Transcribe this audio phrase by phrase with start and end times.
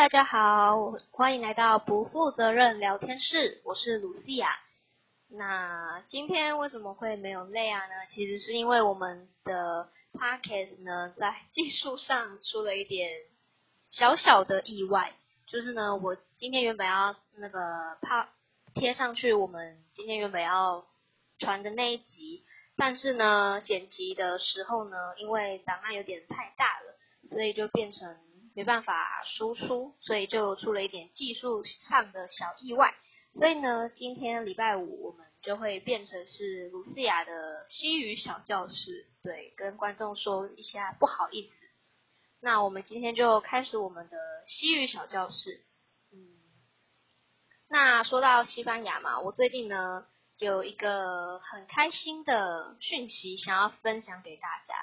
[0.00, 4.58] 大家好，欢迎来到不负责任聊天室，我是鲁西亚。
[5.28, 7.92] 那今天为什么会没有累啊呢？
[8.08, 13.10] 其实是因为我们的 podcast 呢，在技术上出了一点
[13.90, 15.12] 小小的意外，
[15.46, 17.60] 就是呢，我今天原本要那个
[18.00, 18.30] 怕
[18.74, 20.86] 贴上去，我们今天原本要
[21.38, 22.42] 传的那一集，
[22.74, 26.96] 但是呢，剪辑的时候呢，因为档案有点太大了，
[27.28, 28.16] 所以就变成。
[28.54, 32.94] 没办法输出，所以就出了一点技术上的小意外。
[33.38, 41.52] 所以呢，今天礼拜五我们就会变成是卢西亚的西语小教室，对，跟观众说一下不好意思。
[42.40, 44.18] 那我们今天就开始我们的
[44.48, 45.60] 西语小教室。
[46.12, 46.18] 嗯，
[47.68, 50.06] 那说到西班牙嘛，我最近呢
[50.38, 54.74] 有一个很开心的讯息想要分享给大家，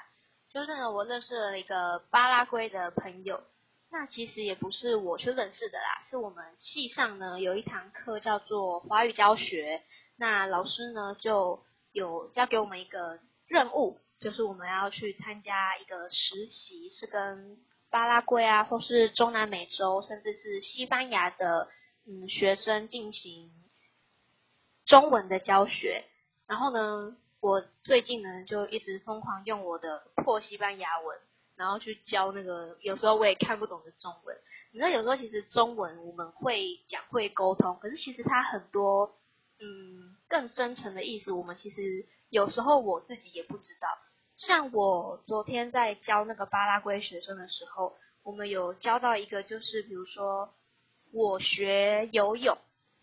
[0.54, 3.42] 就是呢我认识了一个巴拉圭的朋友。
[3.90, 9.82] 那其实也不是我去认识的啦，是我们系上呢有一堂课叫做华语教学，
[10.16, 17.56] 那老师呢就有交给我们一个任务，就是我们要去参加一个实习，是跟
[17.90, 21.68] 巴拉圭啊，或是中南美洲，甚至是西班牙的
[22.06, 23.50] 嗯学生进行
[24.84, 26.04] 中文的教学。
[26.46, 31.18] 然后呢，我最近呢就一直疯狂用我的破西班牙文。
[31.58, 34.36] 然后去教那个，有时候我也看不懂的中文。
[34.70, 39.16] 你知道，有时候其实中文我们会讲会沟通，可是其实它很多
[39.60, 43.88] 嗯更深层的意思，我们其实有时候我自己也不知道。
[44.36, 50.50] 像我昨天在教那个巴拉圭学生的时候，我们有教到一个，就是比如说
[51.12, 52.56] 我学游泳，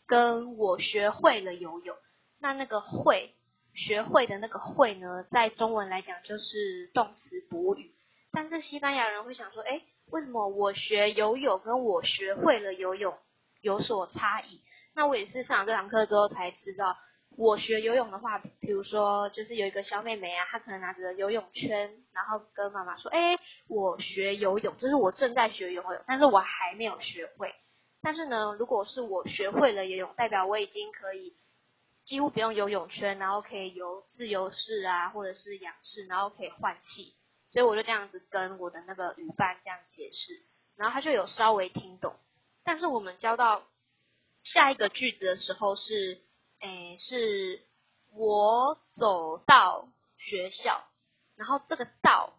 [0.06, 1.98] 跟我学会了游泳，
[2.40, 3.34] 那那个会
[3.74, 7.92] 学会的那个会呢，在中文来讲就是动词补语。
[8.36, 9.82] 但是西班牙人会想说，哎，
[10.12, 13.18] 为什么我学游泳跟我学会了游泳
[13.62, 14.62] 有所差异？
[14.94, 16.98] 那我也是上了这堂课之后才知道，
[17.38, 23.38] 我学游泳的话，比如说就是有一个小妹妹啊，她可能拿着游泳圈，然后跟妈妈说，哎，
[23.68, 27.56] 我学游泳，就是我正在学游泳，但是我还没有学会。
[28.02, 31.34] 但是呢，如果是我学会了游泳，代表我已经可以
[32.04, 37.16] 几乎不用游泳圈，然后可以游自由式啊，或者是仰式，然后可以换气。
[37.56, 40.44] 所以我就这样子跟我的那个语伴这样解释，
[40.76, 42.14] 然后他就有稍微听懂。
[42.66, 43.64] 但是我们教到
[44.44, 46.22] 下一个句子的时候是，
[46.60, 47.62] 诶，是
[48.12, 50.84] 我走到学校，
[51.38, 52.38] 然后这个到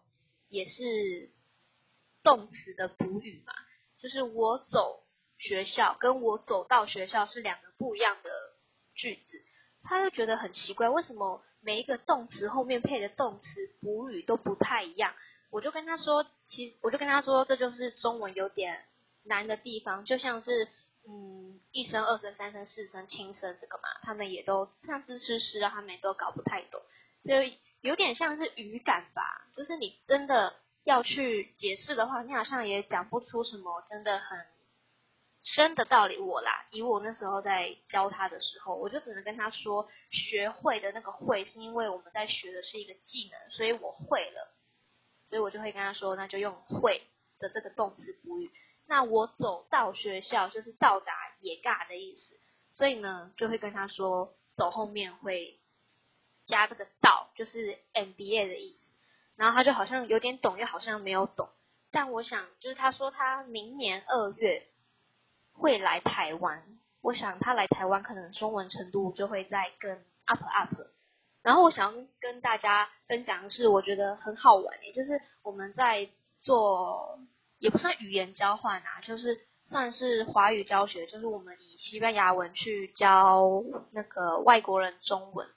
[0.49, 1.31] 也是
[2.21, 3.53] 动词的补语嘛，
[3.99, 5.03] 就是我走
[5.39, 8.29] 学校跟我走到学校是两个不一样的
[8.93, 9.43] 句子，
[9.81, 11.41] 他就觉得很奇怪，为什么？
[11.61, 13.47] 每一个动词后面配的动词
[13.81, 15.13] 补语都不太一样，
[15.49, 18.85] 我就跟他说，其实我就跟他说，这就是中文有点
[19.23, 20.67] 难的地方，就像是
[21.07, 26.81] 嗯一声、二声、三声、四声、轻声这个嘛，他们也都像是诗诗啊，他们也都搞不太懂，
[27.23, 34.39] 所以有点像是语感吧，就是你真的要去解释的话，你好像也讲不出什么真的很。
[35.43, 44.53] 深的道理，我啦，以我那时候在教他的时候，我就只能跟他说，学会的那个会是因为我们在学的是一个技能，所以我会了，
[45.27, 47.01] 所以我就会跟他说，那就用会
[47.39, 48.51] 的这个动词补语。
[48.87, 52.35] 那我走到学校就是到达也尬的意思，
[52.71, 55.59] 所以呢，就会跟他说，走后面会
[56.45, 58.79] 加这个到，就是 MBA 的意思。
[59.37, 61.47] 然后他就好像有点懂，又好像没有懂。
[61.91, 64.67] 但我想，就是他说他明年二月。
[65.57, 66.63] 会来台湾，
[67.01, 69.91] 我想他来台湾可能中文程度就会再更
[70.25, 70.69] up up。
[71.43, 76.07] 然后我想跟大家分享的是，我觉得很好玩，也就是我们在
[76.43, 77.19] 做，
[77.59, 85.47] 也不算语言交换啊，就是算是华语教学，就是我们以西班牙文去教那个外国人中文。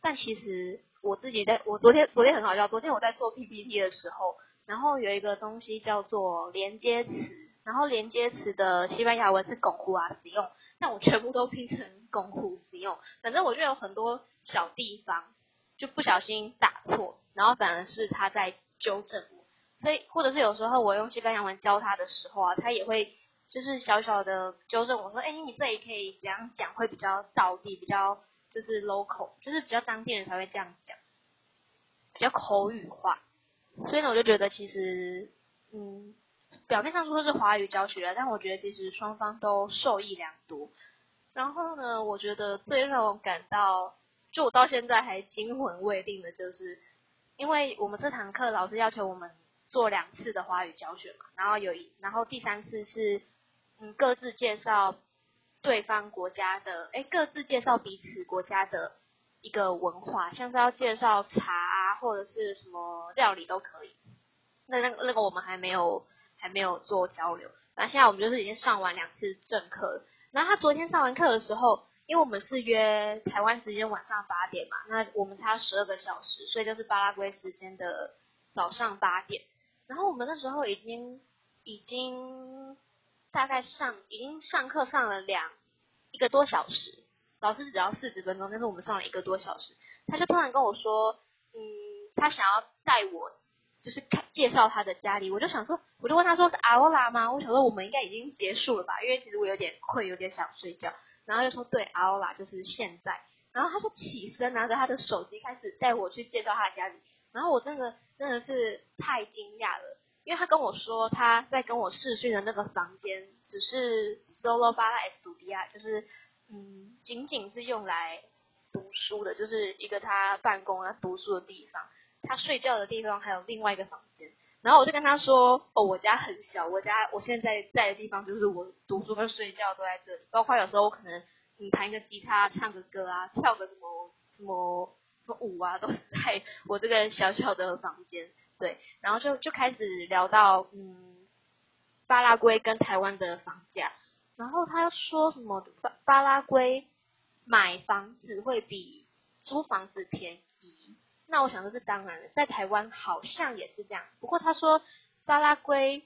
[0.00, 4.36] 但其实我自己在，我昨天昨天很好笑，昨天我在做 PPT 的时候，
[4.66, 7.10] 然后有一个东西叫做连接词。
[7.68, 10.50] 然后连接词的西班牙文是“拱呼”啊，使用，
[10.80, 11.78] 但我全部都拼成
[12.10, 12.98] “拱呼”使用。
[13.20, 15.22] 反正我就有很多小地方
[15.76, 19.44] 就不小心打错，然后反而是他在纠正我。
[19.82, 23.12] 所以，或者是有时候我用西班牙文教他的时候啊，他也会
[23.50, 28.18] 就是小小的纠正我说：“哎，你这里可以怎样讲会比较道地，比较
[28.50, 30.96] 就是 local，就是比较当地人才会这样讲，
[32.14, 33.20] 比较口语化。”
[33.84, 35.30] 所以呢，我就觉得其实，
[35.74, 36.14] 嗯。
[36.68, 40.68] 表面上说是华语教学，但我觉得其实双方都受益良多。
[41.32, 43.94] 然后呢，我觉得最让我感到，
[44.32, 46.78] 就我到现在还惊魂未定的，就是
[47.36, 49.30] 因为我们这堂课老师要求我们
[49.70, 53.22] 做两次的华语教学嘛，然后有一，然后第三次是
[53.80, 54.94] 嗯各自介绍
[55.62, 58.92] 对方国家的，哎，各自介绍彼此国家的
[59.40, 63.90] 一个文化，像是要介绍茶啊，或者是什么料理都可以。
[64.66, 66.06] 那那个那个我们还没有
[66.38, 70.04] 还没有做交流，那现在我们就是已经上完两次正课了。
[70.30, 78.14] 然后他昨天上完课的时候，因为我们是约台湾时间晚上八点嘛，那我们差十二个小时，所以就是巴拉圭时间的
[78.54, 79.42] 早上八点。
[79.86, 81.20] 然后我们那时候已经
[81.64, 82.76] 已经
[83.32, 85.50] 大概上已经上课上了两
[86.10, 87.04] 一个多小时，
[87.40, 89.74] 老师只要四十分钟，但是我们上了一个多小时。
[90.06, 91.18] 他就突然跟我说，
[91.54, 91.58] 嗯，
[92.16, 93.32] 他想要带我。
[93.88, 97.32] 就是看介绍他的家里，我就想说，我就问他说是阿欧拉吗？
[97.32, 100.92] 我想说我们应该已经结束了吧，因为其实我有点困，有点想睡觉。
[101.24, 103.18] 然后就说对，阿欧拉就是现在。
[103.50, 106.98] 然后他就起身拿着他的手机开始带我去介绍他的家里。
[107.32, 114.92] 然后我真的真的是太惊讶了，因为他跟我说他在跟我试训的那个房间只是 solo bar
[115.22, 116.06] studio，就是
[116.52, 118.20] 嗯仅仅是用来
[118.70, 121.82] 读书的，就是一个他办公啊读书的地方。
[122.28, 124.30] 他睡觉的地方还有另外一个房间，
[124.60, 131.22] 然后我就跟他说：“哦，我家很小，我家我现在在的地方就是我读书跟睡觉都在这里，包括有时候我可能
[131.56, 135.96] 你弹个吉他、唱个歌啊、跳个什么什么什么舞啊，都在
[136.66, 138.28] 我这个小小的房间。”
[138.58, 141.16] 对，然后就就开始聊到嗯
[142.08, 143.92] 巴拉圭跟台湾的房价，
[144.36, 146.88] 然后他说什么巴巴拉圭
[147.44, 149.06] 买房子会比
[149.44, 150.96] 租房子便宜。
[151.30, 154.02] 那我想说是当然了，在台湾好像也是这样。
[154.18, 154.80] 不过他说
[155.26, 156.02] 巴拉圭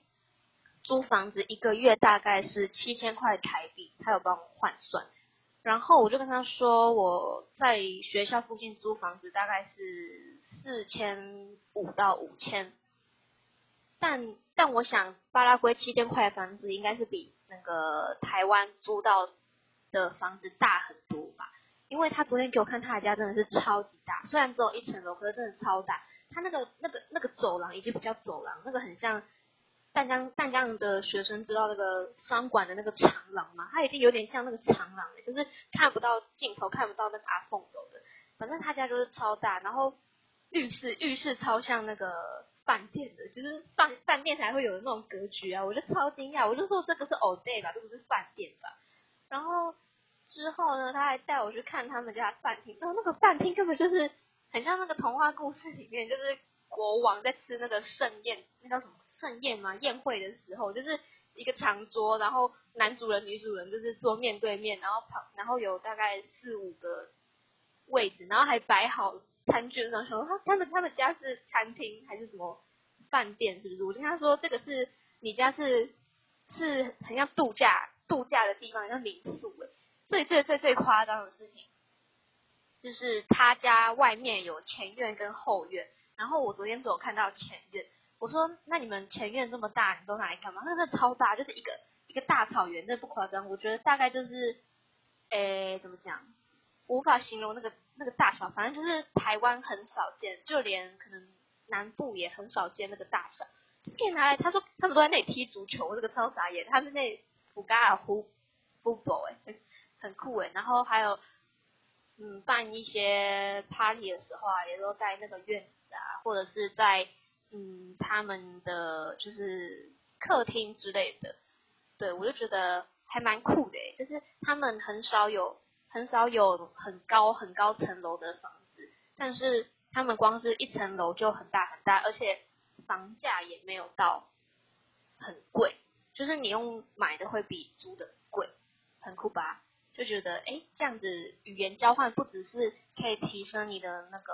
[0.83, 5.07] 租房子一个月大概是七千块台币，他有帮我换算。
[5.63, 12.73] 然后我就跟他说我在学校附近租房子大概是四千五到五千，
[14.01, 19.29] 但但我想巴拉圭七千块的房子应该是比那个台湾租到
[19.93, 21.49] 的房子大很多吧。
[21.93, 26.01] 因为他昨天给我看他的家真的是超级大，虽然只有一层楼，可是真的超大。
[26.31, 29.23] 他那个那个那个走廊已经不叫走廊，那个很像
[29.93, 38.01] 淡江淡江的学生知道那个商管的那个长廊嘛，它已经有点像那个长廊了，就是看不到尽头，看不到那个阿凤楼的。
[38.39, 39.99] 反正他家就是超大，然后
[40.49, 42.11] 浴室浴室超像那个
[42.65, 45.63] 饭店的，就是饭饭店才会有的那种格局啊！
[45.63, 48.71] 我就超惊讶，我就说这个是 all day 吧，这不是饭店吧？
[49.29, 49.75] 然后。
[50.33, 54.11] 之后呢，他还带我去看他们家饭厅，然后那个饭厅根本就是
[54.51, 56.39] 很像那个童话故事里面，就是
[56.69, 59.75] 国王在吃那个盛宴，那叫什么盛宴吗？
[59.77, 60.99] 宴会的时候，就是
[61.35, 67.09] 一个长桌，然后男主人、女主人就是坐面对面，然后旁然后有大概四五个
[67.89, 69.15] 位置，然后还摆好
[69.47, 70.27] 餐具那种。
[70.27, 72.59] 他他们他们家是餐厅还是什么
[73.11, 73.61] 饭店？
[73.61, 73.85] 是不是？
[73.85, 74.89] 我跟他说这个是
[75.21, 75.91] 你家是
[76.49, 79.69] 是很像度假度假的地方，像民宿哎。
[80.13, 81.65] 最最最最夸张的事情，
[82.83, 87.87] 就是他家外面有前院跟后院，然后我昨天只有看到前院，
[88.19, 90.61] 我说那你们前院这么大，你都拿来干嘛？
[90.67, 91.73] 那真的超大，就是一个
[92.09, 93.49] 一个大草原，那不夸张。
[93.49, 94.63] 我觉得大概就是，
[95.31, 96.21] 诶，怎么讲，
[96.87, 101.27] 无法形容那个那个大小，反正就是台湾很少见，就连可能
[101.69, 103.47] 南部也很少见那个大小，
[103.97, 104.37] 可以拿来。
[104.37, 107.19] 他说他们都在那里踢足球，这个超傻眼，他们那
[107.55, 108.31] 布加尔湖
[108.83, 109.55] football 哎。
[110.03, 111.19] 很酷诶，然后还有，
[112.19, 117.07] 嗯，办一些 party 的时候啊，也都在那个院子啊，或者是在
[117.53, 121.37] 嗯他们的就是客厅之类的，
[121.99, 125.57] 对我就觉得还蛮酷的诶，就是他们很少有
[125.89, 132.41] 很少有很高很高层楼的房子，但是他们光是一层楼就很大很大，而且
[132.89, 134.29] 房价也没有到
[135.19, 135.77] 很贵，
[136.15, 138.49] 就是你用买的会比租的贵，
[139.01, 139.63] 很酷吧？
[139.95, 141.07] 就觉得，哎，这样子
[141.45, 144.33] 语言交换不只是可以提升你的那个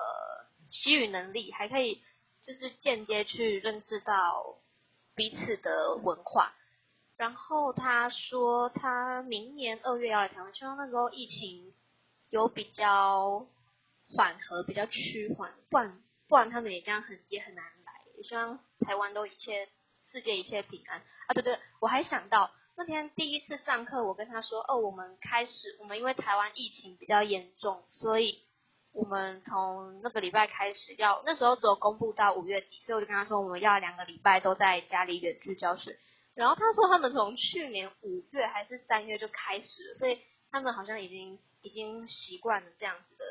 [0.71, 2.01] 西语能力，还可以
[2.47, 4.59] 就是间接去认识到
[5.17, 6.55] 彼此的文化。
[7.17, 11.75] 然后他说，他明年二月要来台湾，希望那时候疫情
[12.31, 13.45] 有比较
[14.15, 17.93] 缓和、比较趋缓，不然不然他们也这样很也很难来。
[18.17, 19.69] 也希望台湾都一切
[20.13, 21.35] 世界一切平安啊！
[21.35, 22.53] 对对，我还想到。
[22.79, 28.45] 那天第一次上课，我跟他说：“哦，我们开始，我们因为台湾疫情比较严重，所以
[28.93, 35.99] 我们从那个礼拜开始要，那时候只有公布到五月底，所以我就跟他说，我们要两个礼拜都在家里远距教学。
[36.37, 40.21] 然后他说，他们从去年五月还是三月就开始了，所以
[40.53, 43.25] 他们好像已经已经习惯了这样子的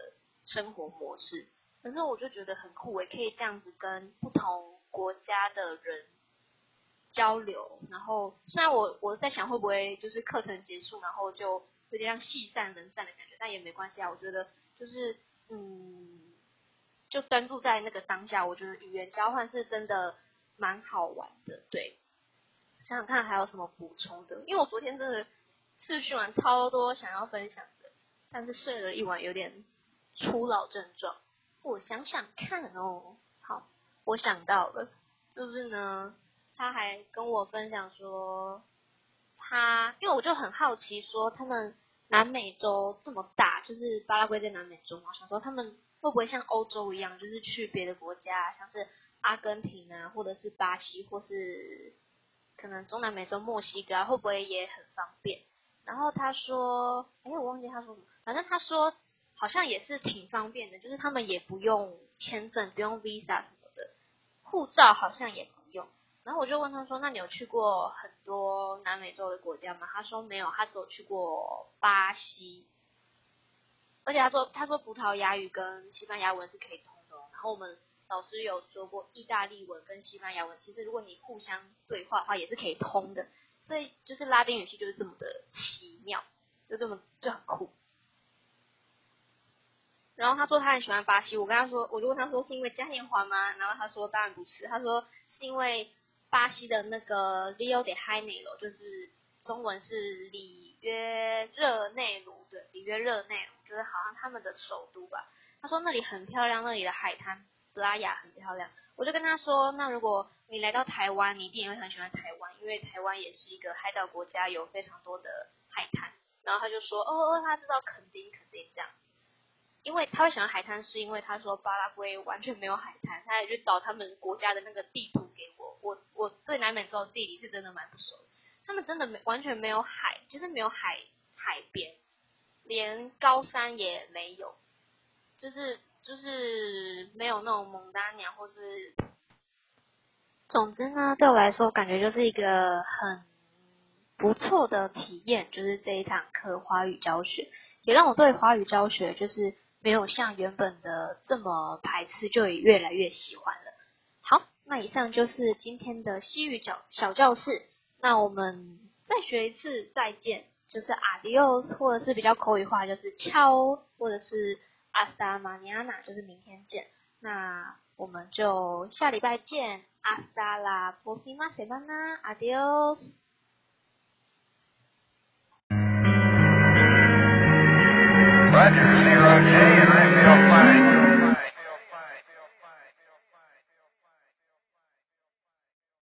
[0.43, 1.47] 生活模式。
[1.81, 6.05] 可是我就觉得很酷，也可以这样子跟不同国家的人。”
[7.11, 7.79] 交流。
[7.89, 14.09] 然后虽然我我在想会不会就是课程结束，然后就有点像戏散人散的感觉，但也没关系啊。
[14.09, 14.47] 我觉得
[14.77, 15.17] 就是
[15.49, 16.35] 嗯，
[17.09, 20.15] 就专注在那个当下，我觉得语言交换是真的
[20.57, 21.63] 蛮好玩的。
[21.69, 21.97] 对，
[22.85, 24.43] 想想看还有什么补充的？
[24.45, 25.25] 因为我昨天真的
[25.79, 27.89] 试训完超多想要分享的，
[28.31, 29.63] 但是睡了一晚有点
[30.15, 31.15] 初老症状。
[31.63, 33.67] 我想想看哦，好，
[34.03, 34.89] 我想到了，
[35.35, 36.15] 就是呢，
[36.57, 38.63] 他还跟我分享说，
[39.37, 41.75] 他因为我就很好奇，说他们
[42.07, 48.87] 南美洲这么大，就是巴拉圭在南美洲嘛，想说他们会不会像欧洲一样，就是去别的国家，像是
[49.21, 51.93] 阿根廷啊，或者是巴西，或是
[52.57, 55.41] 可能中南美洲墨西哥啊，会不会也很方便？
[55.85, 58.93] 然后他说，哎，我忘记他说什么，反正他说。
[59.39, 63.93] 好像也是挺方便的，就是他们也不用签证，不用 visa 什么的，
[64.41, 65.87] 护照好像也不用。
[66.27, 72.67] 然后我就问他说：“那你有去过很多南美洲的国家吗？”他说没有，他只有去过巴西。
[74.03, 77.15] 而且他说他说葡萄牙语跟西班牙文是可以通的。
[77.31, 77.79] 然后我们
[78.09, 83.25] 老师有说过，意大利文跟西班牙文其实如果你互相对话的话也是可以通的。
[83.65, 86.21] 所以就是拉丁语系就是这么的奇妙，
[86.67, 87.69] 就这么就很酷。
[90.15, 93.53] 然后他说他很喜欢巴西，我跟他说，我就问他说是因为嘉年华吗？
[93.53, 95.89] 然后他说当然不是，他说是因为
[96.29, 99.11] 巴西的那个 Rio de Janeiro，就是
[99.45, 105.29] 中文是里约热内卢，对，里约热内卢，就是好像他们的首都吧。
[105.61, 108.69] 他说那里很漂亮，那里的海滩布拉雅很漂亮。
[108.95, 115.29] 我就跟他说，那如果你来到台湾，你一定也会很喜欢台湾，因为台湾也是一个海岛国家，有非常多的
[115.69, 116.11] 海滩。
[116.43, 118.89] 然后他就说，哦哦，他知道，肯定肯定这样。
[119.83, 125.79] 因为他会喜欢海滩，是因为他说巴拉圭完全没有海滩，他也去找他们国家的那个地图给我。
[125.81, 128.15] 我我对南美洲地理是真的蛮不熟，
[128.65, 130.97] 他们真的没完全没有海，就是没有海
[131.35, 131.95] 海边，
[132.65, 134.53] 连高山也没有，
[135.39, 138.93] 就是就是没有那种蒙丹鸟或是。
[140.49, 143.23] 总之呢，对我来说感觉就是一个很
[144.17, 147.49] 不错的体验，就是这一堂课华语教学，
[147.83, 149.55] 也让我对华语教学就是。
[149.81, 153.71] 没有像原本的这么排斥，就也越来越喜欢了。
[154.21, 157.61] 好，那以上就是今天的西语教小教室。
[158.01, 164.59] 那我们再学一次再见，就是 adios，或者是比较口语化，就是敲，或者是
[164.91, 166.87] hasta mañana，就是明天见。
[167.19, 172.99] 那我们就下礼拜见，hasta la próxima semana，adios。
[178.57, 180.96] Roger, zero J, and I feel fine.